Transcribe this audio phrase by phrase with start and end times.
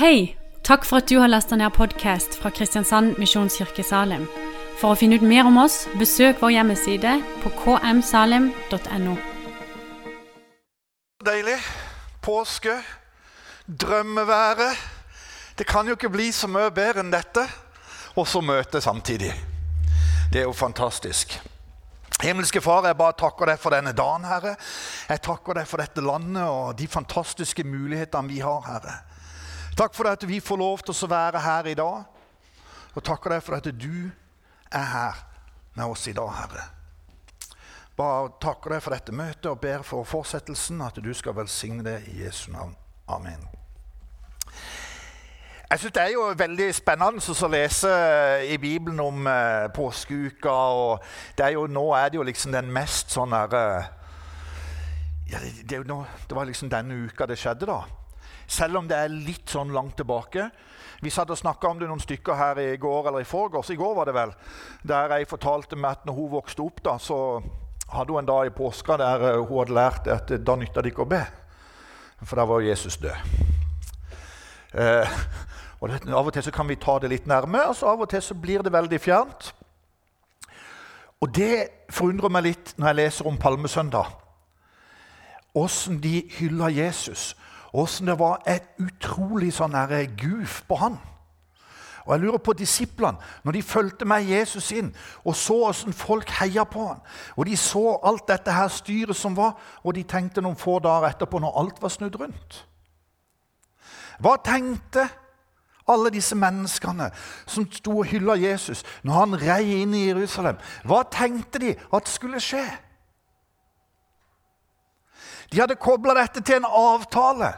[0.00, 0.34] Hei!
[0.64, 4.22] Takk for at du har lasta ned podkast fra Kristiansand Misjonskirke Salim.
[4.80, 9.16] For å finne ut mer om oss, besøk vår hjemmeside på kmsalim.no.
[11.28, 11.58] Deilig.
[12.24, 12.78] Påske.
[13.68, 14.80] Drømmeværet.
[15.60, 17.44] Det kan jo ikke bli så mye bedre enn dette.
[18.16, 19.34] Og så møte samtidig.
[20.32, 21.36] Det er jo fantastisk.
[22.24, 24.56] Himmelske Far, jeg bare takker deg for denne dagen, Herre.
[25.12, 29.00] Jeg takker deg for dette landet og de fantastiske mulighetene vi har, Herre.
[29.80, 32.02] Takk for at vi får lov til å være her i dag.
[32.92, 34.10] Og takker deg for at du
[34.76, 35.20] er her
[35.72, 36.64] med oss i dag, Herre.
[37.96, 41.94] Bare takker deg for dette møtet og ber for fortsettelsen, at du skal velsigne det
[42.12, 42.74] i Jesu navn.
[43.08, 43.46] Amen.
[45.70, 47.94] Jeg synes Det er jo veldig spennende å lese
[48.52, 50.50] i Bibelen om eh, påskeuka.
[50.50, 51.00] og
[51.38, 53.64] er jo, Nå er det jo liksom den mest sånn derre
[55.30, 57.99] ja, det, det, det, var liksom denne uka det skjedde, da.
[58.50, 60.48] Selv om det er litt sånn langt tilbake.
[61.00, 63.70] Vi satt og snakka om det noen stykker her i går eller i forgårs.
[63.70, 64.32] I går var det vel.
[64.82, 67.38] Der jeg fortalte meg at når hun vokste opp, da, så
[67.92, 70.92] hadde hun en dag i påska der eh, hun hadde lært at da nytta det
[70.92, 71.22] ikke å be.
[72.24, 73.30] For da var Jesus død.
[74.74, 75.16] Eh,
[75.80, 78.02] og det, Av og til så kan vi ta det litt nærme, og så av
[78.04, 79.52] og til så blir det veldig fjernt.
[81.20, 84.10] Og det forundrer meg litt når jeg leser om palmesøndag.
[85.56, 87.32] Åssen de hyller Jesus.
[87.72, 89.76] Åssen det var et utrolig sånn
[90.18, 90.98] guf på han.
[92.06, 94.88] Og jeg lurer på disiplene, når de fulgte med Jesus inn
[95.22, 97.02] og så åssen folk heia på han,
[97.36, 99.54] og de så alt dette her styret som var,
[99.84, 102.64] og de tenkte noen få dager etterpå, når alt var snudd rundt
[104.20, 105.06] Hva tenkte
[105.90, 107.10] alle disse menneskene
[107.46, 112.08] som sto og hylla Jesus når han rei inn i Jerusalem, hva tenkte de at
[112.08, 112.64] skulle skje?
[115.52, 117.52] De hadde kobla dette til en avtale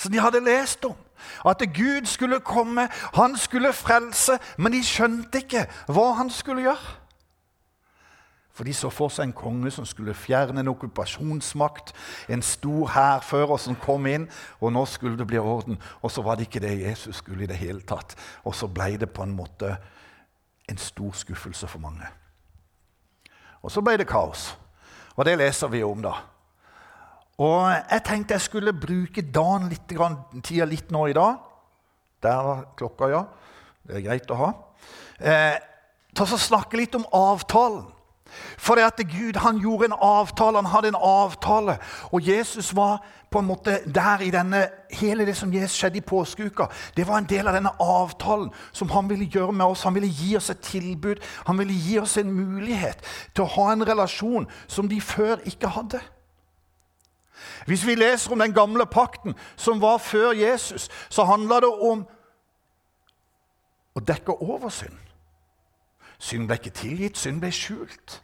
[0.00, 0.96] som de hadde lest om.
[1.44, 6.96] At Gud skulle komme, han skulle frelse, men de skjønte ikke hva han skulle gjøre.
[8.60, 11.92] For de så for seg en konge som skulle fjerne en okkupasjonsmakt,
[12.28, 14.26] en stor hærfører som kom inn,
[14.60, 15.78] og nå skulle det bli orden.
[16.02, 18.16] Og så var det ikke det Jesus skulle i det hele tatt.
[18.44, 19.76] Og så ble det på en måte
[20.68, 22.08] en stor skuffelse for mange.
[23.62, 24.50] Og så ble det kaos.
[25.16, 26.18] Og det leser vi om, da.
[27.40, 29.94] Og jeg tenkte jeg skulle bruke dagen litt,
[30.44, 31.38] tida litt nå i dag.
[32.20, 33.22] Der var klokka, ja.
[33.86, 34.50] Det er greit å ha.
[35.16, 35.56] Eh,
[36.12, 37.88] ta og snakke litt om avtalen.
[38.60, 41.78] For det at Gud han gjorde en avtale, han hadde en avtale.
[42.12, 46.04] Og Jesus var på en måte der i denne, hele det som Jesus skjedde i
[46.06, 46.68] påskeuka.
[46.96, 49.82] Det var en del av denne avtalen som han ville gjøre med oss.
[49.88, 53.02] Han ville gi oss et tilbud, han ville gi oss en mulighet
[53.34, 56.02] til å ha en relasjon som de før ikke hadde.
[57.66, 62.06] Hvis vi leser om den gamle pakten som var før Jesus, så handla det om
[63.94, 64.98] å dekke over synd.
[66.18, 68.20] Synd ble ikke tilgitt, synd ble skjult.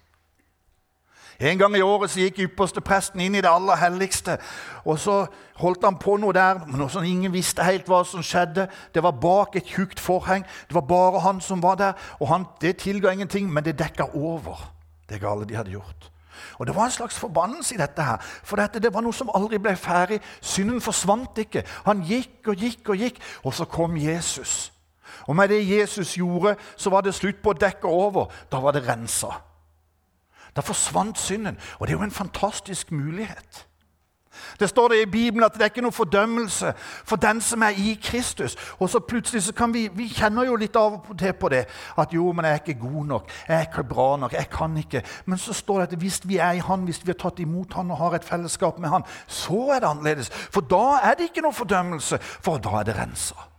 [1.41, 4.38] En gang i året så gikk ypperstepresten inn i det aller helligste.
[4.84, 5.16] og Så
[5.60, 8.69] holdt han på noe der, men som ingen visste helt hva som skjedde.
[8.94, 10.47] Det var bak et tjukt forheng.
[10.69, 11.93] Det var bare han som var der.
[12.21, 14.72] og han, Det tilga ingenting, men det dekka over
[15.09, 16.10] det gale de hadde gjort.
[16.58, 18.02] Og Det var en slags forbannelse i dette.
[18.02, 20.20] her, For dette, det var noe som aldri ble ferdig.
[20.41, 21.64] Synden forsvant ikke.
[21.84, 24.72] Han gikk og gikk og gikk, og så kom Jesus.
[25.26, 28.32] Og med det Jesus gjorde, så var det slutt på å dekke over.
[28.52, 29.32] Da var det rensa.
[30.56, 31.58] Da forsvant synden.
[31.78, 33.66] Og det er jo en fantastisk mulighet.
[34.60, 37.78] Det står det i Bibelen at det er ikke noe fordømmelse for den som er
[37.78, 38.56] i Kristus.
[38.78, 41.64] Og så plutselig så kan vi vi kjenner jo litt av og til på det.
[41.98, 43.32] At jo, men jeg er ikke god nok.
[43.48, 44.32] Jeg er ikke bra nok.
[44.32, 45.02] Jeg kan ikke.
[45.26, 47.72] Men så står det at hvis vi er i Han, hvis vi har tatt imot
[47.72, 50.30] Han og har et fellesskap med Han, så er det annerledes.
[50.30, 53.55] For da er det ikke noe fordømmelse, for da er det rensa.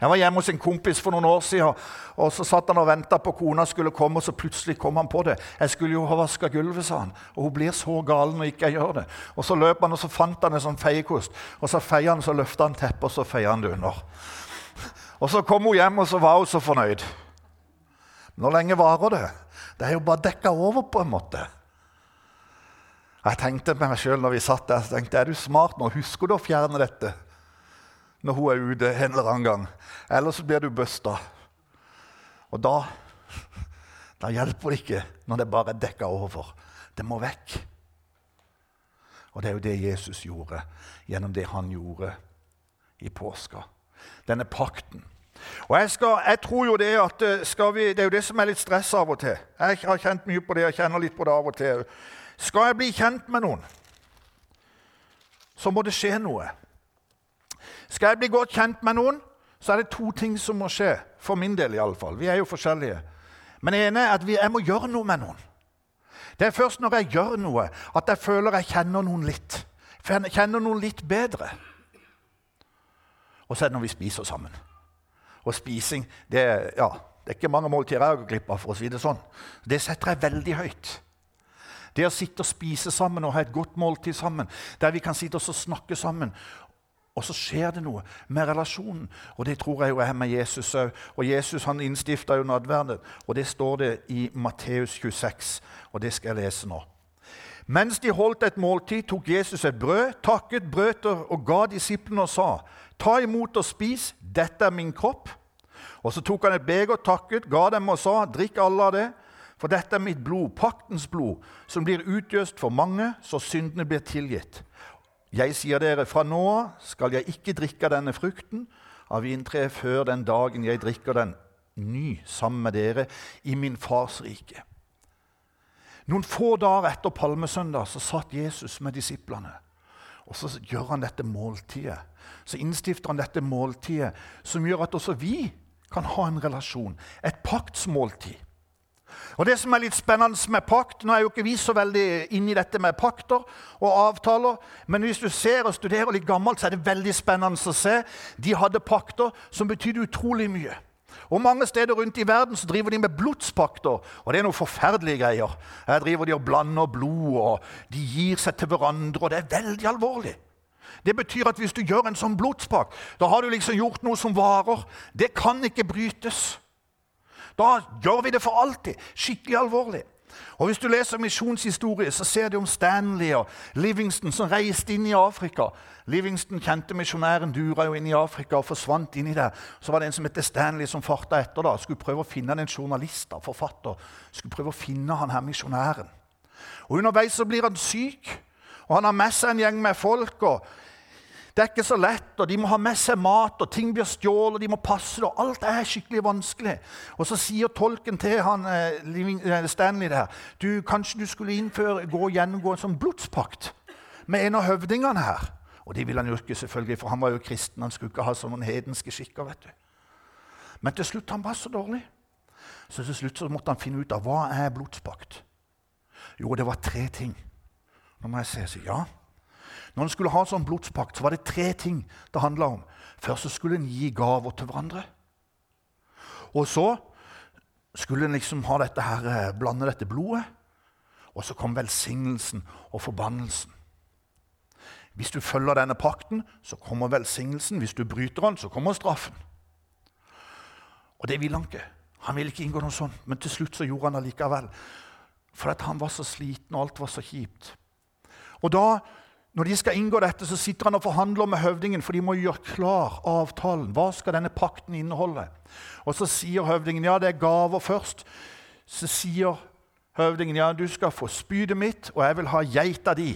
[0.00, 1.84] Jeg var hjemme hos en kompis for noen år siden,
[2.20, 5.08] og så satt han og venta på kona skulle komme, og så plutselig kom han
[5.08, 5.38] på det.
[5.58, 7.12] 'Jeg skulle jo ha vaska gulvet', sa han.
[7.36, 9.04] Og hun blir så gal når ikke jeg gjør det.
[9.36, 11.32] Og så løp han, og så fant han en sånn feiekost.
[11.60, 14.04] Og så feier han, så løfta han teppet, og så feier han det under.
[15.20, 17.02] Og så kom hun hjem, og så var hun så fornøyd.
[18.36, 19.30] Hvor lenge varer det?
[19.78, 21.46] Det er jo bare dekka over, på en måte.
[23.24, 25.88] Jeg tenkte med meg sjøl når vi satt der, så tenkte er du smart nå?
[25.96, 27.14] Husker du å fjerne dette?
[28.26, 29.66] Når hun er ute en eller annen gang.
[30.10, 31.16] Eller så blir du busta.
[32.50, 32.76] Og da,
[34.22, 36.52] da hjelper det ikke når det bare er dekka over.
[36.96, 37.58] Det må vekk.
[39.36, 40.62] Og det er jo det Jesus gjorde
[41.06, 42.14] gjennom det han gjorde
[42.98, 43.66] i påska.
[44.28, 45.04] Denne pakten.
[45.68, 48.38] Og jeg, skal, jeg, tror jo Det at eh, vi, det er jo det som
[48.38, 49.36] er litt stress av og til.
[49.58, 51.84] Jeg har kjent mye på det, jeg kjenner litt på det av og til.
[52.36, 53.62] Skal jeg bli kjent med noen,
[55.56, 56.48] så må det skje noe.
[57.88, 59.20] Skal jeg bli godt kjent med noen,
[59.60, 60.94] så er det to ting som må skje.
[61.18, 62.18] For min del, iallfall.
[62.18, 63.00] Vi er jo forskjellige.
[63.62, 65.38] Men det ene er at jeg må gjøre noe med noen.
[66.38, 69.62] Det er først når jeg gjør noe, at jeg føler jeg kjenner noen litt.
[70.06, 71.48] Jeg kjenner noen litt bedre.
[73.48, 74.52] Og så er det når vi spiser sammen.
[75.46, 76.44] Og spising det,
[76.76, 76.90] ja,
[77.24, 78.58] det er ikke mange måltider jeg har glipp av.
[78.58, 79.18] for å si Det sånn.
[79.64, 80.92] Det setter jeg veldig høyt.
[81.96, 84.48] Det å sitte og spise sammen og ha et godt måltid sammen,
[84.80, 86.34] der vi kan sitte og snakke sammen
[87.16, 89.06] og så skjer det noe med relasjonen.
[89.36, 90.90] Og det tror jeg jo er med Jesus òg.
[91.16, 92.98] Og Jesus han innstifta jo nadverden.
[93.26, 96.82] Og det står det i Matteus 26, og det skal jeg lese nå.
[97.66, 102.28] Mens de holdt et måltid, tok Jesus et brød, takket brøter og ga disiplene og
[102.28, 102.58] sa:"
[102.98, 105.28] Ta imot og spis, dette er min kropp.
[106.02, 109.12] Og så tok han et beger, takket, ga dem og sa:" Drikk alle av det,
[109.58, 111.36] for dette er mitt blod, paktens blod,
[111.66, 114.62] som blir utgjøst for mange, så syndene blir tilgitt.
[115.36, 118.64] Jeg sier dere, fra nå av skal jeg ikke drikke denne frukten
[119.12, 121.34] av vintreet før den dagen jeg drikker den
[121.76, 123.04] ny sammen med dere
[123.44, 124.62] i min fars rike.
[126.08, 129.52] Noen få dager etter palmesøndag så satt Jesus med disiplene.
[130.26, 131.98] Og Så gjør han dette måltidet.
[132.44, 135.52] Så innstifter han dette måltidet som gjør at også vi
[135.92, 136.96] kan ha en relasjon.
[137.22, 138.45] Et paktsmåltid.
[139.36, 142.32] Og det som er litt spennende med pakt, Nå er jo ikke vi så veldig
[142.34, 143.44] inne i dette med pakter
[143.80, 144.56] og avtaler,
[144.86, 148.00] men hvis du ser og studerer litt gammelt, så er det veldig spennende å se.
[148.36, 150.74] De hadde pakter som betydde utrolig mye.
[151.30, 154.54] Og Mange steder rundt i verden så driver de med blodspakter, og det er noen
[154.54, 155.56] forferdelige greier.
[155.86, 159.62] Her driver de og blander blod, og de gir seg til hverandre, og det er
[159.62, 160.36] veldig alvorlig.
[161.06, 164.16] Det betyr at hvis du gjør en sånn blodspakt, da har du liksom gjort noe
[164.18, 164.84] som varer.
[165.14, 166.58] Det kan ikke brytes.
[167.58, 168.94] Da gjør vi det for alltid.
[169.14, 170.02] Skikkelig alvorlig.
[170.58, 175.06] Og Hvis du leser misjonshistorie, så ser du om Stanley og Livingston som reiste inn
[175.06, 175.68] i Afrika.
[176.06, 179.50] Livingston kjente misjonæren dura jo inn i Afrika og forsvant inn i der.
[179.80, 181.62] Så var det en som het Stanley som farta etter.
[181.62, 183.94] da, Skulle prøve å finne en journalist forfatter.
[184.32, 186.08] Skulle prøve å finne han her misjonæren.
[186.88, 188.42] Og Underveis så blir han syk,
[188.88, 190.42] og han har med seg en gjeng med folk.
[190.42, 190.66] og
[191.56, 194.04] det er ikke så lett, og de må ha med seg mat, og ting blir
[194.04, 195.30] stjålet, de må passe det.
[195.30, 196.74] og Alt er skikkelig vanskelig.
[197.16, 200.26] Og så sier tolken til han, eh, eh, Stanley der
[200.62, 203.72] du, Kanskje du skulle innføre, gå og gjennomgå en sånn blodspakt
[204.26, 205.48] med en av høvdingene her.
[205.86, 207.82] Og det ville han jo ikke, selvfølgelig, for han var jo kristen.
[207.82, 209.44] Han skulle ikke ha sånne hedenske skikker.
[209.44, 209.68] vet du.
[210.80, 212.06] Men til slutt han var så dårlig.
[212.88, 215.44] Så til slutt så måtte han finne ut av hva er blodspakt.
[216.40, 217.36] Jo, det var tre ting.
[218.20, 218.66] Nå må jeg se.
[218.66, 219.04] Så ja,
[219.96, 222.02] når en skulle ha en sånn blodspakt, så var det tre ting
[222.32, 222.82] det handla om.
[223.18, 225.06] Først så skulle en gi gaver til hverandre.
[226.52, 226.90] Og så
[227.96, 230.44] skulle en liksom ha dette her, eh, blande dette blodet.
[231.34, 232.62] Og så kom velsignelsen
[232.92, 233.72] og forbannelsen.
[235.16, 237.78] Hvis du følger denne pakten, så kommer velsignelsen.
[237.78, 239.34] Hvis du bryter den, så kommer straffen.
[241.18, 241.84] Og det ville han ikke.
[242.18, 244.68] Han ville ikke inngå noe sånt, men til slutt så gjorde han det likevel.
[245.54, 247.76] For at han var så sliten, og alt var så kjipt.
[248.62, 248.98] Og da
[249.56, 252.34] når de skal inngå dette, så sitter han og forhandler med høvdingen, for de må
[252.36, 253.88] gjøre klar avtalen.
[253.96, 255.46] Hva skal denne pakten inneholde?
[256.04, 258.26] Og Så sier høvdingen ja, det er gaver først.
[258.86, 259.56] Så sier
[260.16, 263.32] høvdingen ja, du skal få spydet mitt, og jeg vil ha geita di.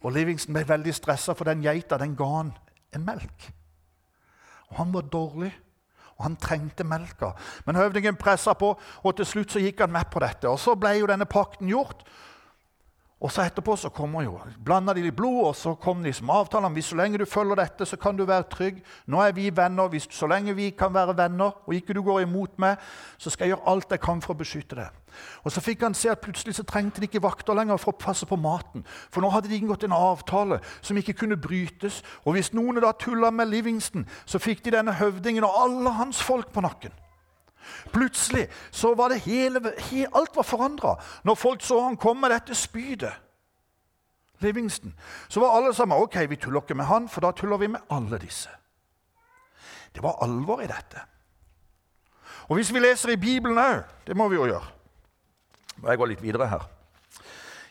[0.00, 2.52] Og Livingston ble veldig stressa, for den geita den ga han
[2.96, 3.50] en melk.
[4.70, 5.52] Og Han var dårlig,
[6.16, 7.34] og han trengte melka.
[7.66, 8.72] Men høvdingen pressa på,
[9.04, 10.48] og til slutt så gikk han med på dette.
[10.48, 12.06] Og Så ble jo denne pakten gjort.
[13.16, 16.28] Og så etterpå så kommer jo, blanda de litt blod, og så kom de som
[16.34, 18.82] avtale hvis så lenge du følger dette, så kan du være trygg.
[19.08, 19.88] Nå er vi venner.
[19.88, 22.76] Hvis, så lenge vi kan være venner, og ikke du går imot meg,
[23.16, 25.00] så skal jeg gjøre alt jeg kan for å beskytte deg.
[25.48, 27.96] Og Så fikk han se at plutselig så trengte de ikke vakter lenger for å
[28.04, 28.84] passe på maten.
[29.08, 32.02] For nå hadde de inngått en avtale som ikke kunne brytes.
[32.26, 36.20] Og hvis noen da tulla med Livingston, så fikk de denne høvdingen og alle hans
[36.20, 36.92] folk på nakken.
[37.92, 39.60] Plutselig så var det hele,
[40.14, 40.96] alt var forandra.
[41.24, 43.12] Når folk så han komme med dette spydet,
[44.38, 44.92] Livingston,
[45.28, 47.80] så var alle sammen ok, vi tuller ikke med han, for da tuller vi med
[47.90, 48.50] alle disse.
[49.94, 51.00] Det var alvor i dette.
[52.48, 54.72] Og hvis vi leser i Bibelen òg, det må vi jo gjøre
[55.86, 56.62] Jeg går litt videre her.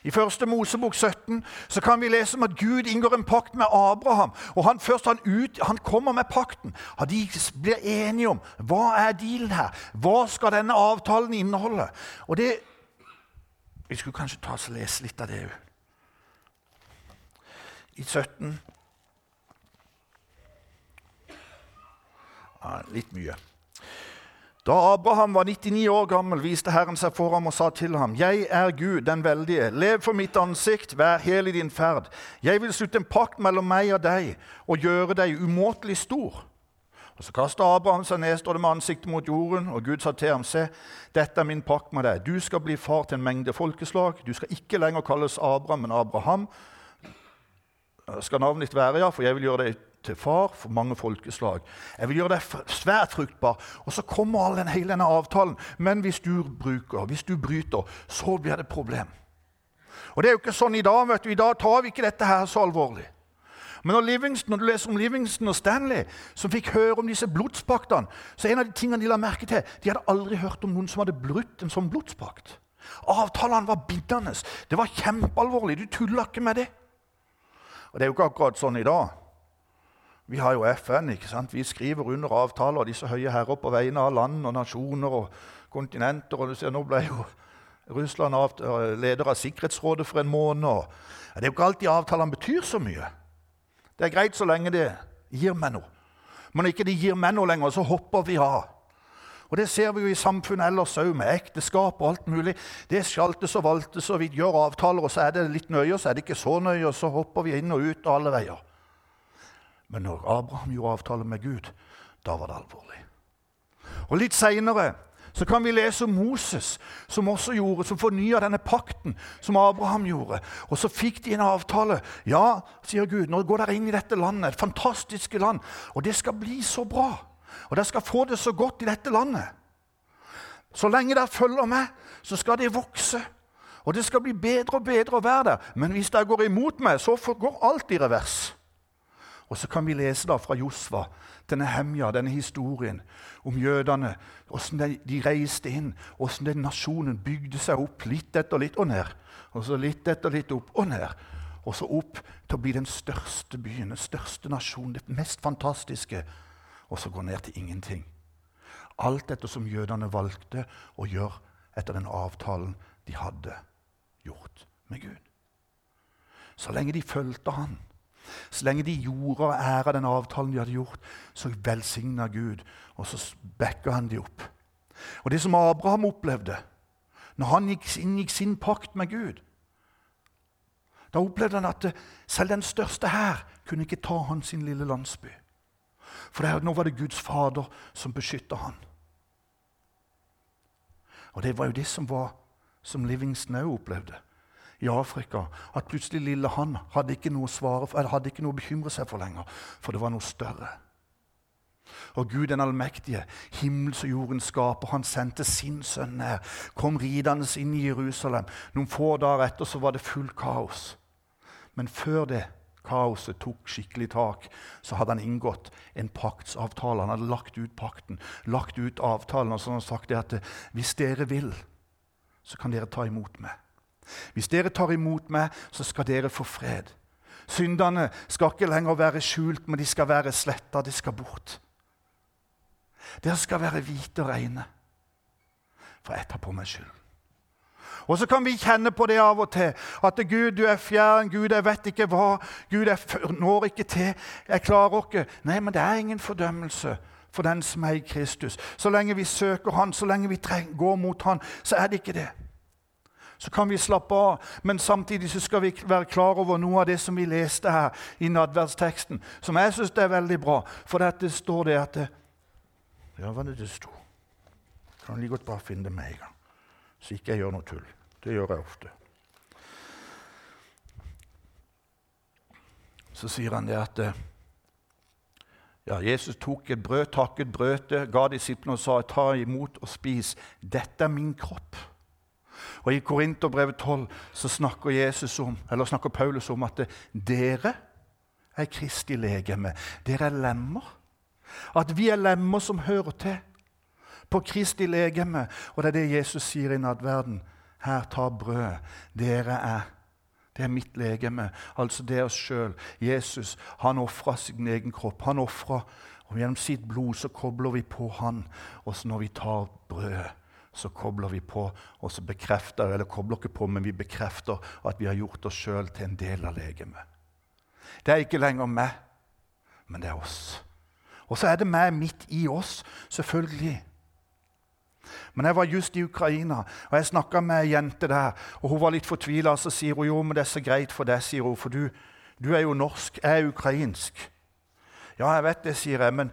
[0.06, 0.46] I 1.
[0.46, 4.30] Mosebok 17 så kan vi lese om at Gud inngår en pakt med Abraham.
[4.54, 6.76] og Han først han, ut, han kommer med pakten.
[6.96, 7.28] og De
[7.62, 9.74] blir enige om hva er dealen her.
[9.92, 11.88] Hva skal denne avtalen inneholde?
[12.26, 12.58] Og det,
[13.88, 15.52] Vi skulle kanskje ta oss og lese litt av det òg.
[17.96, 18.60] I 17
[22.64, 23.36] ja, Litt mye.
[24.66, 28.16] Da Abraham var 99 år gammel, viste Herren seg for ham og sa til ham.:
[28.18, 29.70] Jeg er Gud, den veldige.
[29.70, 32.08] Lev for mitt ansikt, vær hel i din ferd.
[32.42, 34.34] Jeg vil slutte en pakt mellom meg og deg
[34.66, 36.42] og gjøre deg umåtelig stor.
[37.16, 40.12] Og Så kastet Abraham seg ned, står det med ansiktet mot jorden, og Gud sa
[40.12, 40.68] til ham, se,
[41.14, 42.26] dette er min pakt med deg.
[42.26, 44.12] Du skal bli far til en mengde folkeslag.
[44.26, 46.48] Du skal ikke lenger kalles Abraham, men Abraham.
[48.20, 51.64] Skal navnet ditt være, ja, for jeg vil gjøre deg til far for mange folkeslag.
[51.98, 53.56] Jeg vil gjøre deg svært fruktbar.
[53.82, 55.56] Og så kommer all den, hele denne avtalen.
[55.78, 59.10] Men hvis du bruker, hvis du bryter, så blir det problem.
[60.14, 61.08] Og det er jo ikke sånn i dag.
[61.08, 61.32] vet du.
[61.34, 63.08] I dag tar vi ikke dette her så alvorlig.
[63.82, 68.06] Men når, når du leser om Livingston og Stanley, som fikk høre om disse blodspaktene,
[68.36, 70.86] så en av de tingene de la merke til, de hadde aldri hørt om noen
[70.88, 72.60] som hadde brutt en sånn blodspakt.
[73.10, 74.38] Avtalene var bindende.
[74.70, 75.80] Det var kjempealvorlig.
[75.82, 76.70] Du tulla ikke med det.
[77.92, 79.14] Og det er jo ikke akkurat sånn i dag.
[80.26, 81.10] Vi har jo FN.
[81.10, 81.54] ikke sant?
[81.54, 85.28] Vi skriver under avtaler, og disse høye herrer på vegne av land og nasjoner og
[85.70, 86.40] kontinenter.
[86.40, 87.24] og du ser, Nå ble jo
[87.90, 88.34] Russland
[88.98, 90.86] leder av Sikkerhetsrådet for en måned.
[91.34, 93.06] Det er jo ikke alltid avtalene betyr så mye.
[93.98, 94.90] Det er greit så lenge det
[95.30, 95.86] gir meg noe.
[96.52, 98.75] Men når ikke det gir meg noe lenger, så hopper vi av.
[99.50, 102.56] Og Det ser vi jo i samfunnet ellers òg, med ekteskap og alt mulig.
[102.90, 106.00] Det sjaltes og valtes, og vi gjør avtaler, og så er det litt nøye, og
[106.00, 108.62] så er det ikke så nøye, og så hopper vi inn og ut alle veier.
[109.88, 111.72] Men når Abraham gjorde avtale med Gud,
[112.26, 113.02] da var det alvorlig.
[114.10, 114.92] Og Litt seinere
[115.44, 120.40] kan vi lese om Moses, som også gjorde, som fornya denne pakten som Abraham gjorde.
[120.70, 122.00] Og så fikk de en avtale.
[122.24, 125.60] Ja, sier Gud, nå går dere inn i dette landet, et fantastisk land.
[125.94, 127.10] Og det skal bli så bra.
[127.70, 129.48] Og dere skal få det så godt i dette landet.
[130.74, 131.86] Så lenge dere følger med,
[132.22, 133.20] så skal det vokse.
[133.86, 135.72] Og det skal bli bedre og bedre å være der.
[135.74, 138.56] Men hvis dere går imot meg, så går alt i revers.
[139.48, 141.04] Og så kan vi lese da fra Josva,
[141.50, 142.98] denne Hemja, denne historien
[143.46, 144.16] om jødene.
[144.50, 149.06] Hvordan de reiste inn, hvordan den nasjonen bygde seg opp litt etter litt og ned.
[149.54, 151.06] Og så litt etter litt opp og ned.
[151.66, 156.24] Og så opp til å bli den største byen, den største nasjonen, det mest fantastiske.
[156.88, 158.06] Og så gå ned til ingenting.
[158.98, 160.64] Alt dette som jødene valgte
[160.96, 161.40] å gjøre
[161.76, 162.76] etter den avtalen
[163.06, 163.54] de hadde
[164.24, 165.22] gjort med Gud.
[166.56, 167.76] Så lenge de fulgte han,
[168.50, 171.00] så lenge de gjorde og æra den avtalen de hadde gjort,
[171.34, 172.64] så velsigna Gud,
[172.96, 174.42] og så backa han de opp.
[175.24, 176.56] Og det som Abraham opplevde
[177.36, 179.42] når han gikk, inngikk sin pakt med Gud
[181.12, 181.84] Da opplevde han at
[182.26, 185.28] selv den største hær kunne ikke ta hans lille landsby.
[186.32, 188.76] For det, nå var det Guds fader som beskytta han.
[191.36, 192.32] Og det var jo det som, var,
[192.82, 194.16] som Livingston òg opplevde
[194.80, 195.46] i Afrika
[195.76, 199.20] at plutselig lille han hadde ikke noe, svare, hadde ikke noe å bekymre seg for
[199.20, 199.44] lenger,
[199.80, 200.68] for det var noe større.
[202.14, 203.24] Og Gud den allmektige,
[203.60, 206.44] himmels og jordens skaper, han sendte sin sønn ned,
[206.74, 208.48] kom ridende inn i Jerusalem.
[208.74, 210.96] Noen få dager etter så var det fullt kaos.
[211.76, 212.42] Men før det
[212.86, 214.48] kaoset tok skikkelig tak,
[214.82, 217.04] så hadde han inngått en paktsavtale.
[217.04, 220.52] Han hadde lagt ut pakten, lagt ut avtalen og så hadde han sagt det at
[220.76, 221.52] hvis dere vil,
[222.46, 223.54] så kan dere ta imot meg.
[224.36, 226.92] Hvis dere tar imot meg, så skal dere få fred.
[227.46, 230.82] Syndene skal ikke lenger være skjult, men de skal være sletta.
[230.82, 231.58] De skal bort.
[233.22, 234.64] Dere skal være hvite og reine,
[236.02, 237.05] for jeg tar på meg skyld.
[238.06, 239.72] Og så kan vi kjenne på det av og til.
[240.04, 241.28] At Gud, du er fjern.
[241.28, 242.36] Gud, jeg vet ikke hva.
[242.70, 242.98] Gud, jeg
[243.40, 244.14] når ikke til.
[244.48, 245.26] Jeg klarer ikke.
[245.44, 246.96] Nei, men det er ingen fordømmelse
[247.32, 248.56] for den som er i Kristus.
[248.76, 250.38] Så lenge vi søker Han, så lenge vi
[250.78, 252.28] går mot Han, så er det ikke det
[253.38, 254.42] så kan vi slappe av.
[254.62, 257.90] Men samtidig så skal vi være klar over noe av det som vi leste her
[258.18, 260.60] i nadverdsteksten, som jeg syns er veldig bra.
[260.86, 262.08] For dette står det at det,
[263.16, 263.88] Ja, hva er det det sto?
[265.06, 266.32] Kan like godt bare finne det med en gang,
[267.00, 267.84] så ikke jeg gjør noe tull.
[268.24, 268.92] Det gjør jeg ofte.
[273.16, 274.00] Så sier han det at
[275.86, 280.36] ja, Jesus tok et brød, takket brødet, ga disiplene og sa, 'Ta imot og spis.
[280.60, 281.76] Dette er min kropp.'
[282.82, 286.88] Og I Korinterbrevet 12 så snakker, Jesus om, eller snakker Paulus om at
[287.28, 287.74] dere
[288.56, 289.72] er Kristi legeme.
[290.06, 290.98] Dere er lemmer.
[291.76, 293.36] At vi er lemmer som hører til
[294.30, 295.46] på Kristi legeme.
[295.74, 297.40] Og det er det Jesus sier i nattverden.
[297.84, 298.80] Her, ta brød.
[299.18, 299.92] Dere er
[300.56, 301.50] det er mitt legeme.
[301.76, 302.72] Altså det er oss sjøl.
[303.00, 305.22] Jesus han ofra sin egen kropp.
[305.22, 305.82] Han ofra,
[306.26, 308.46] og Gjennom sitt blod så kobler vi på han.
[308.84, 310.32] Og så når vi tar brødet
[310.76, 315.00] så kobler vi på, og så bekrefter, eller kobler ikke på, men vi bekrefter at
[315.00, 317.14] vi har gjort oss sjøl til en del av legemet.
[318.04, 318.92] Det er ikke lenger meg,
[319.88, 320.62] men det er oss.
[321.26, 323.78] Og så er det meg midt i oss, selvfølgelig.
[325.34, 328.32] Men jeg var just i Ukraina, og jeg snakka med ei jente der.
[328.62, 331.04] og Hun var litt fortvila, så sier hun jo, men det er så greit for
[331.04, 331.88] deg, sier hun, for du,
[332.44, 334.30] du er jo norsk, jeg er ukrainsk.
[335.18, 336.32] Ja, jeg vet det, sier jeg, men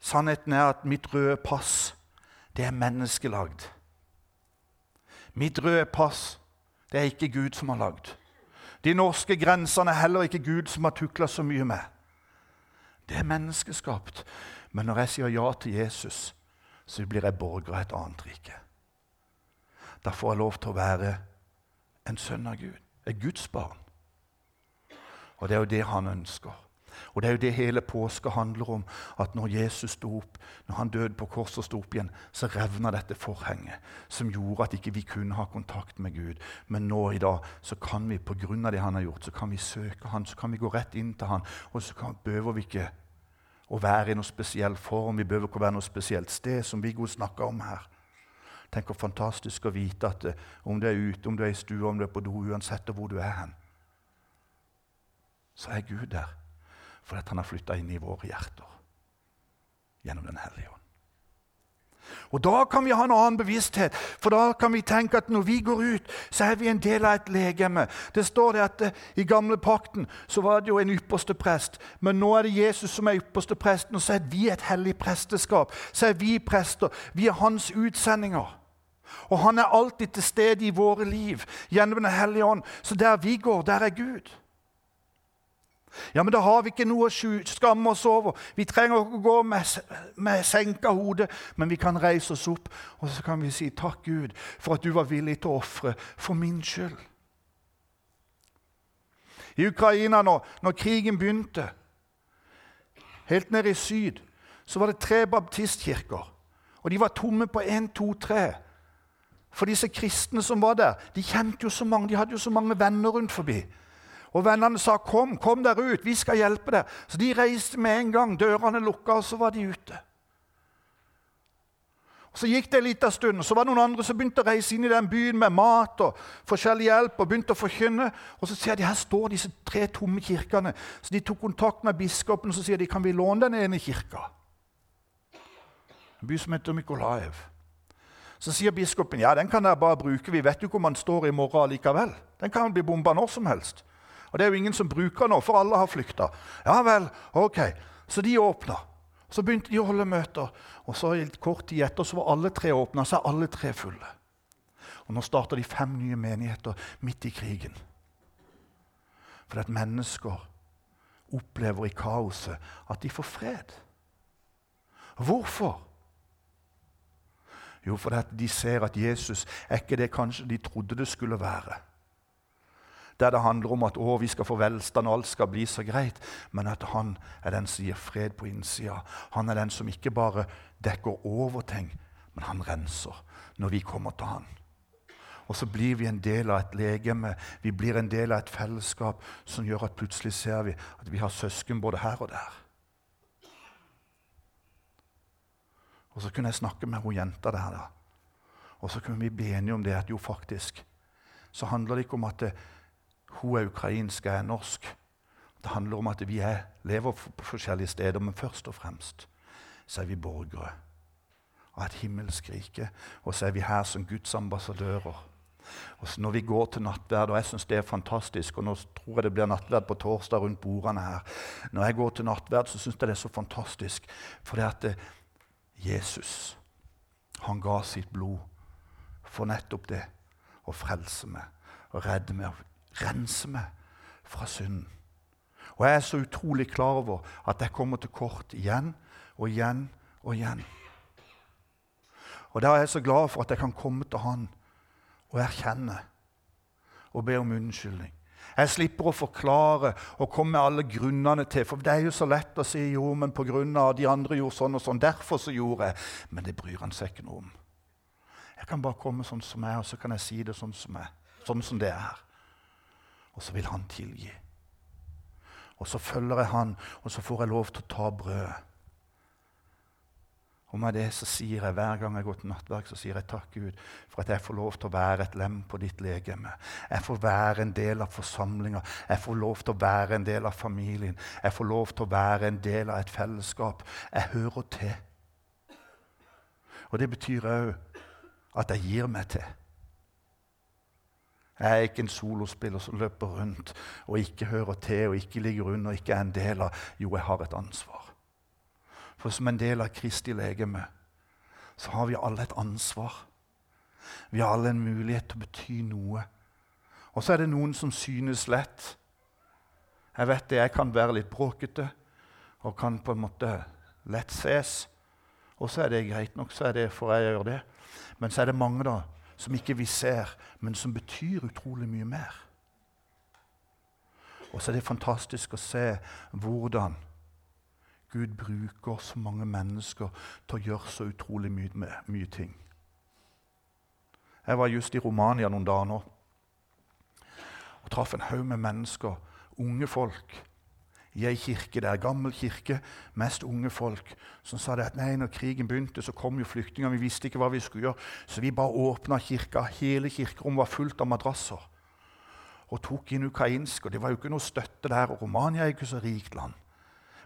[0.00, 1.94] sannheten er at mitt røde pass,
[2.56, 3.68] det er menneskelagd.
[5.34, 6.40] Mitt røde pass,
[6.92, 8.14] det er ikke Gud som har lagd.
[8.84, 11.80] De norske grensene er heller ikke Gud som har tukla så mye med.
[13.08, 14.24] Det er menneskeskapt.
[14.72, 16.34] Men når jeg sier ja til Jesus,
[16.88, 18.54] så blir jeg borger av et annet rike.
[20.04, 21.10] Da får jeg lov til å være
[22.08, 23.76] en sønn av Gud, et Guds barn.
[25.38, 26.64] Og det er jo det han ønsker.
[27.14, 28.84] Og det er jo det hele påska handler om.
[29.20, 32.46] At når Jesus sto opp, når han døde på korset og sto opp igjen, så
[32.46, 36.40] revna dette forhenget som gjorde at ikke vi kunne ha kontakt med Gud.
[36.68, 39.30] Men nå i dag så kan vi, på grunn av det han har gjort, så
[39.30, 42.16] kan vi søke han, så kan vi gå rett inn til han, og så kan,
[42.24, 42.90] behøver vi ikke
[43.68, 45.20] å være i noe spesiell form.
[45.20, 47.84] Vi behøver ikke å være noe spesielt sted, som Viggo snakka om her.
[48.72, 51.56] Tenk hvor fantastisk å vite at eh, om du er ute, om du er i
[51.56, 53.54] stua, om du er på do, uansett hvor du er hen,
[55.58, 56.34] så er Gud der
[57.08, 58.74] fordi han har flytta inn i våre hjerter
[60.04, 60.77] gjennom Den hellige ånd.
[62.30, 65.40] Og Da kan vi ha en annen bevissthet, for da kan vi tenke at når
[65.40, 67.86] vi går ut, så er vi en del av et legeme.
[68.14, 71.80] Det står det at uh, I gamle pakten så var det jo en ypperste prest,
[72.00, 74.96] men nå er det Jesus som er ypperste presten, og så er vi et hellig
[74.98, 75.72] presteskap.
[75.92, 76.88] Så er vi prester.
[77.14, 78.58] Vi er hans utsendinger.
[79.28, 82.62] Og han er alltid til stede i våre liv gjennom Den hellige ånd.
[82.82, 84.28] Så der vi går, der er Gud.
[86.14, 88.36] Ja, men da har vi ikke noe å skamme oss over.
[88.56, 89.74] Vi trenger ikke å gå med,
[90.16, 92.68] med senka hode, men vi kan reise oss opp
[92.98, 95.94] og så kan vi si takk, Gud, for at du var villig til å ofre
[96.16, 96.96] for min skyld.
[99.58, 101.66] I Ukraina, når, når krigen begynte,
[103.26, 104.20] helt nede i syd,
[104.66, 106.34] så var det tre baptistkirker.
[106.82, 108.52] Og de var tomme på én, to, tre.
[109.50, 112.50] For disse kristne som var der, de kjente jo så mange, de hadde jo så
[112.50, 113.62] mange venner rundt forbi.
[114.32, 118.00] Og vennene sa, 'Kom, kom der ut, vi skal hjelpe deg.' Så de reiste med
[118.00, 118.40] en gang.
[118.40, 119.98] Dørene lukka, og så var de ute.
[122.32, 124.42] Og Så gikk det en liten stund, og så var det noen andre som begynte
[124.44, 127.20] å reise inn i den byen med mat og forskjellig hjelp.
[127.20, 128.12] og begynte å forkynne.
[128.40, 130.74] Og så ser de her står disse tre tomme kirkene.
[131.02, 134.30] Så de tok kontakt med biskopen og sier de, kan vi låne den ene kirka.
[136.22, 137.34] En by som heter Mykolaev.
[138.38, 140.30] Så sier biskopen ja, den kan dere bare bruke.
[140.30, 142.14] Vi vet jo hvor man står i morgen likevel.
[142.40, 143.84] Den kan bli bomba når som helst.
[144.32, 146.28] Og det er jo ingen som bruker nå, for alle har flykta.
[146.66, 147.60] Ja vel, ok.
[148.08, 148.76] Så de åpna.
[149.30, 150.52] Så begynte de å holde møter.
[150.88, 154.14] Og så kort tid etter så var alle tre åpna, så er alle tre fulle.
[155.08, 157.74] Og nå starter de fem nye menigheter midt i krigen.
[159.48, 160.48] Fordi at mennesker
[161.36, 162.56] opplever i kaoset
[162.88, 163.76] at de får fred.
[165.16, 165.80] Hvorfor?
[167.86, 171.87] Jo, fordi de ser at Jesus er ikke det kanskje de trodde det skulle være
[173.20, 175.82] der det handler om at å, vi skal få velstand og alt skal bli så
[175.86, 176.20] greit,
[176.52, 179.00] men at han er den som gir fred på innsida.
[179.34, 180.46] Han er den som ikke bare
[180.84, 181.90] dekker over ting,
[182.34, 183.24] men han renser
[183.58, 184.46] når vi kommer til han.
[185.48, 188.52] Og så blir vi en del av et legeme, vi blir en del av et
[188.52, 192.58] fellesskap som gjør at plutselig ser vi at vi har søsken både her og der.
[196.14, 197.86] Og så kunne jeg snakke med hun jenta der, da.
[198.78, 200.84] Og så kunne vi bli enige om det at jo, faktisk,
[201.50, 202.52] så handler det ikke om at det,
[203.30, 204.96] hun er ukrainsk, jeg er norsk.
[205.62, 209.28] Det handler om at vi er, lever på forskjellige steder, men først og fremst
[209.86, 210.70] så er vi borgere
[211.76, 212.90] av et himmelsk rike.
[213.24, 215.24] Og så er vi her som Guds ambassadører.
[215.98, 219.14] Og Når vi går til nattverd, og jeg syns det er fantastisk og Nå tror
[219.16, 221.18] jeg det blir nattverd på torsdag rundt bordene her.
[221.72, 224.06] Når jeg går til nattverd, så syns jeg det er så fantastisk.
[224.42, 224.94] For det at eh,
[225.76, 226.58] Jesus,
[227.40, 228.38] han ga sitt blod
[229.24, 230.02] for nettopp det.
[230.68, 231.44] Å frelse meg
[231.96, 232.52] og redde meg
[233.02, 233.74] rense meg
[234.28, 234.86] fra synden.
[235.78, 238.94] Og jeg er så utrolig klar over at jeg kommer til kort igjen
[239.38, 239.88] og igjen
[240.22, 240.64] og igjen.
[242.50, 244.48] Og Da er jeg så glad for at jeg kan komme til Han
[245.30, 245.98] og erkjenne
[247.12, 248.12] og be om unnskyldning.
[248.56, 251.64] Jeg slipper å forklare og komme med alle grunnene til.
[251.64, 254.36] For det er jo så lett å si jo, men på grunn av de andre
[254.36, 254.98] gjorde sånn og sånn.
[254.98, 255.96] Derfor så gjorde jeg.
[256.30, 257.52] Men det bryr han seg ikke noe om.
[258.58, 260.98] Jeg kan bare komme sånn som jeg og så kan jeg si det sånn som,
[260.98, 262.27] jeg, sånn som det er
[263.38, 264.30] og så vil han tilgi.
[265.78, 268.64] Og så følger jeg han, og så får jeg lov til å ta brødet.
[270.68, 273.28] Og med det så sier jeg hver gang jeg går til nattverk, så sier jeg
[273.30, 273.76] takk, Gud,
[274.10, 276.50] for at jeg får lov til å være et lem på ditt legeme.
[276.90, 278.82] Jeg får være en del av forsamlinga.
[279.08, 281.16] Jeg får lov til å være en del av familien.
[281.46, 283.86] Jeg får lov til å være en del av et fellesskap.
[284.12, 284.92] Jeg hører til.
[286.90, 287.72] Og det betyr òg
[288.58, 289.48] at jeg gir meg til.
[291.58, 293.72] Jeg er ikke en solospiller som løper rundt
[294.06, 297.16] og ikke hører til og ikke ligger under og ikke er en del av Jo,
[297.16, 298.12] jeg har et ansvar.
[299.18, 300.84] For som en del av Kristi legeme
[301.78, 303.14] så har vi alle et ansvar.
[304.30, 306.24] Vi har alle en mulighet til å bety noe.
[307.14, 308.96] Og så er det noen som synes lett.
[310.18, 311.86] Jeg vet det, jeg kan være litt bråkete
[312.66, 313.52] og kan på en måte
[314.10, 314.88] lett ses.
[315.58, 317.60] Og så er det greit nok, så er det for jeg gjør det.
[318.18, 319.00] Men så er det mange da,
[319.38, 322.44] som ikke vi ser, men som betyr utrolig mye mer.
[324.52, 325.98] Og så er det fantastisk å se
[326.32, 326.96] hvordan
[328.12, 330.08] Gud bruker så mange mennesker
[330.48, 332.56] til å gjøre så utrolig mye, mye ting.
[334.46, 336.02] Jeg var just i Romania noen dager nå
[337.78, 339.14] og traff en haug med mennesker,
[339.58, 340.34] unge folk,
[341.18, 342.78] i ei kirke der, gammel kirke,
[343.18, 344.12] mest unge folk,
[344.46, 346.92] som sa det at nei, når krigen begynte, så kom jo flyktninger.
[346.94, 349.64] Vi visste ikke hva vi skulle gjøre, så vi bare åpna kirka.
[349.80, 351.66] Hele kirkerommet var fullt av madrasser.
[352.68, 355.10] Og tok inn ukrainsk, og det var jo ikke noe støtte der.
[355.10, 356.54] Og Romania er ikke så rikt land.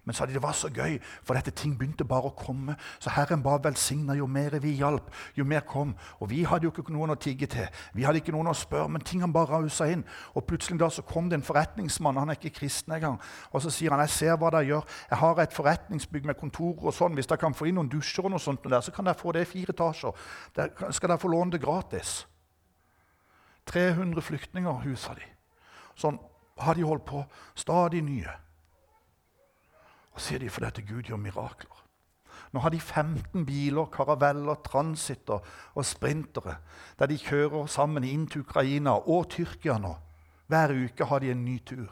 [0.04, 2.74] Men sa de, det var så gøy, for dette ting begynte bare å komme.
[2.98, 5.92] Så Herren bare velsigna jo mer vi hjalp, jo mer kom.
[6.18, 7.68] Og vi hadde jo ikke noen å tigge til.
[7.94, 10.02] Vi hadde ikke noen å spørre, men tingene bare rausa inn.
[10.34, 13.20] Og plutselig da så kom det en forretningsmann, han er ikke kristen engang,
[13.52, 14.90] og så sier han jeg ser hva dere gjør.
[15.12, 17.14] Jeg har et forretningsbygg med kontorer og sånn.
[17.14, 19.36] Hvis dere kan få inn noen dusjer og noe sånt der, så kan dere få
[19.36, 20.28] det i fire etasjer.
[20.58, 22.24] Der skal dere få låne det gratis.
[23.70, 25.28] 300 flyktninger husa de.
[25.94, 26.18] Sånn
[26.58, 27.22] har de holdt på.
[27.54, 28.40] Stadig nye.
[30.12, 31.78] Og sier de fordi at Gud gjør mirakler.
[32.52, 35.40] Nå har de 15 biler, karaveller, transitter
[35.74, 36.58] og sprintere
[36.98, 39.94] der de kjører sammen inn til Ukraina og Tyrkia nå.
[40.52, 41.88] Hver uke har de en ny tur.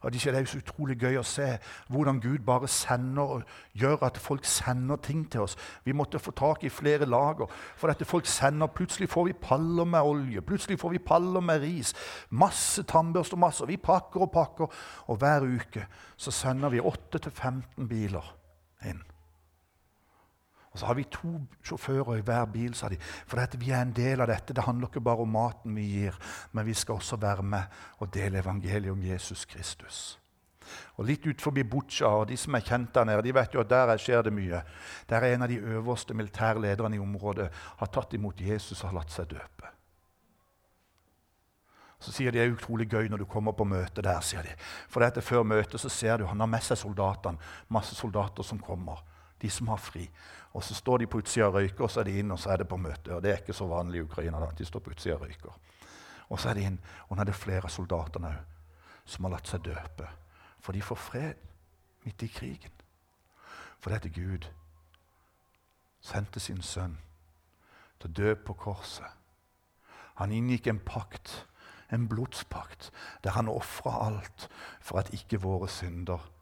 [0.00, 1.58] Og Det er så utrolig gøy å se
[1.92, 3.42] hvordan Gud bare sender og
[3.76, 5.56] gjør at folk sender ting til oss.
[5.84, 7.46] Vi måtte få tak i flere lager.
[7.76, 11.60] For dette folk sender, Plutselig får vi paller med olje, plutselig får vi paller med
[11.60, 11.94] ris.
[12.30, 13.66] Masse tannbørster, masse.
[13.66, 14.72] Vi pakker og pakker.
[15.06, 15.86] Og hver uke
[16.16, 18.34] så sender vi 8-15 biler
[18.88, 19.09] inn.
[20.70, 21.32] Og så har vi to
[21.66, 22.98] sjåfører i hver bil, sa de.
[23.00, 24.54] For dette, vi er en del av dette.
[24.54, 26.18] Det handler ikke bare om maten vi gir,
[26.52, 30.20] men vi skal også være med og dele evangeliet om Jesus Kristus.
[31.00, 33.64] Og Litt ut forbi Butsja, og de som er kjent der nede, de vet jo
[33.64, 34.62] at der skjer det mye.
[35.10, 38.90] Der er en av de øverste militære lederne i området har tatt imot Jesus og
[38.90, 39.74] har latt seg døpe.
[42.00, 44.20] Så sier de det er utrolig gøy når du kommer på møte der.
[44.24, 44.54] sier de.
[44.88, 48.58] For dette Før møtet så ser du han har med seg soldatene, masse soldater som
[48.58, 49.02] kommer.
[49.40, 50.08] De som har fri.
[50.52, 52.50] Og så står de på utsida og røyker, og så er de inn, og så
[52.50, 53.14] er det på møte.
[53.14, 54.40] Og det er ikke så vanlig i Ukraina.
[54.40, 55.52] da, De står på utsida og røyker.
[56.28, 58.48] Og så er de inn, og nå er det flere av soldatene òg
[59.10, 60.06] som har latt seg døpe.
[60.62, 61.46] For de får fred
[62.04, 62.72] midt i krigen.
[63.80, 64.46] For dette Gud
[66.00, 66.98] sendte sin sønn
[68.00, 69.08] til å dø på korset.
[70.20, 71.46] Han inngikk en pakt,
[71.90, 72.90] en blodspakt,
[73.24, 74.48] der han ofra alt
[74.80, 76.39] for at ikke våre synder skulle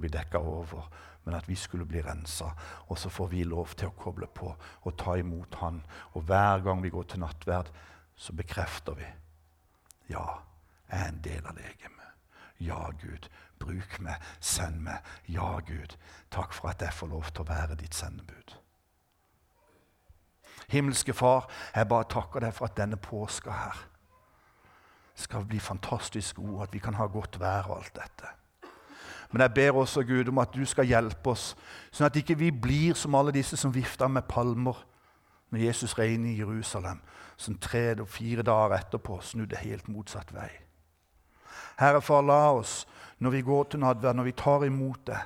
[0.00, 0.88] bli dekka over,
[1.24, 2.52] men at vi skulle bli rensa.
[2.88, 5.82] Og så får vi lov til å koble på og ta imot Han.
[6.14, 7.70] Og hver gang vi går til nattverd,
[8.16, 9.06] så bekrefter vi
[10.08, 10.22] ja,
[10.88, 12.12] jeg er en del av legemet.
[12.62, 13.26] Ja, Gud,
[13.58, 15.02] bruk meg, send meg.
[15.26, 15.96] Ja, Gud,
[16.30, 18.54] takk for at jeg får lov til å være ditt sendebud.
[20.70, 23.84] Himmelske Far, jeg bare takker deg for at denne påska her
[25.16, 28.32] skal bli fantastisk god, at vi kan ha godt vær og alt dette.
[29.32, 31.54] Men jeg ber også Gud om at du skal hjelpe oss,
[31.90, 34.78] sånn at ikke vi blir som alle disse som vifta med palmer
[35.50, 37.00] når Jesus regner i Jerusalem,
[37.36, 40.50] som tre og fire dager etterpå snudde helt motsatt vei.
[41.78, 42.84] Herre, far, la oss
[43.18, 45.20] når vi går til nadvær, når vi tar imot det,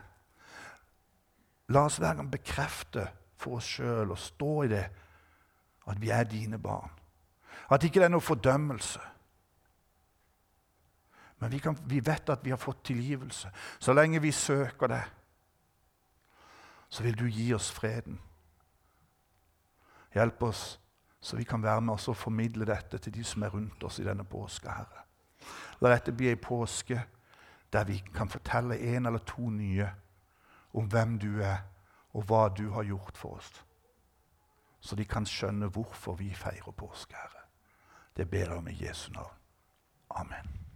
[1.70, 3.06] la oss hver gang bekrefte
[3.40, 4.84] for oss sjøl og stå i det
[5.90, 6.90] at vi er dine barn.
[7.70, 9.00] At ikke det er noe fordømmelse.
[11.40, 13.50] Men vi, kan, vi, vet at vi har fått tilgivelse.
[13.78, 15.02] Så lenge vi søker det,
[16.88, 18.18] så vil du gi oss freden.
[20.14, 20.80] Hjelp oss
[21.20, 23.98] så vi kan være med oss og formidle dette til de som er rundt oss
[24.00, 25.04] i denne påska, Herre.
[25.80, 27.02] La dette bli ei påske
[27.72, 29.90] der vi kan fortelle en eller to nye
[30.72, 31.66] om hvem du er,
[32.12, 33.52] og hva du har gjort for oss.
[34.80, 37.44] Så de kan skjønne hvorfor vi feirer påske, Herre.
[38.16, 39.36] Det ber jeg om i Jesu navn.
[40.10, 40.69] Amen.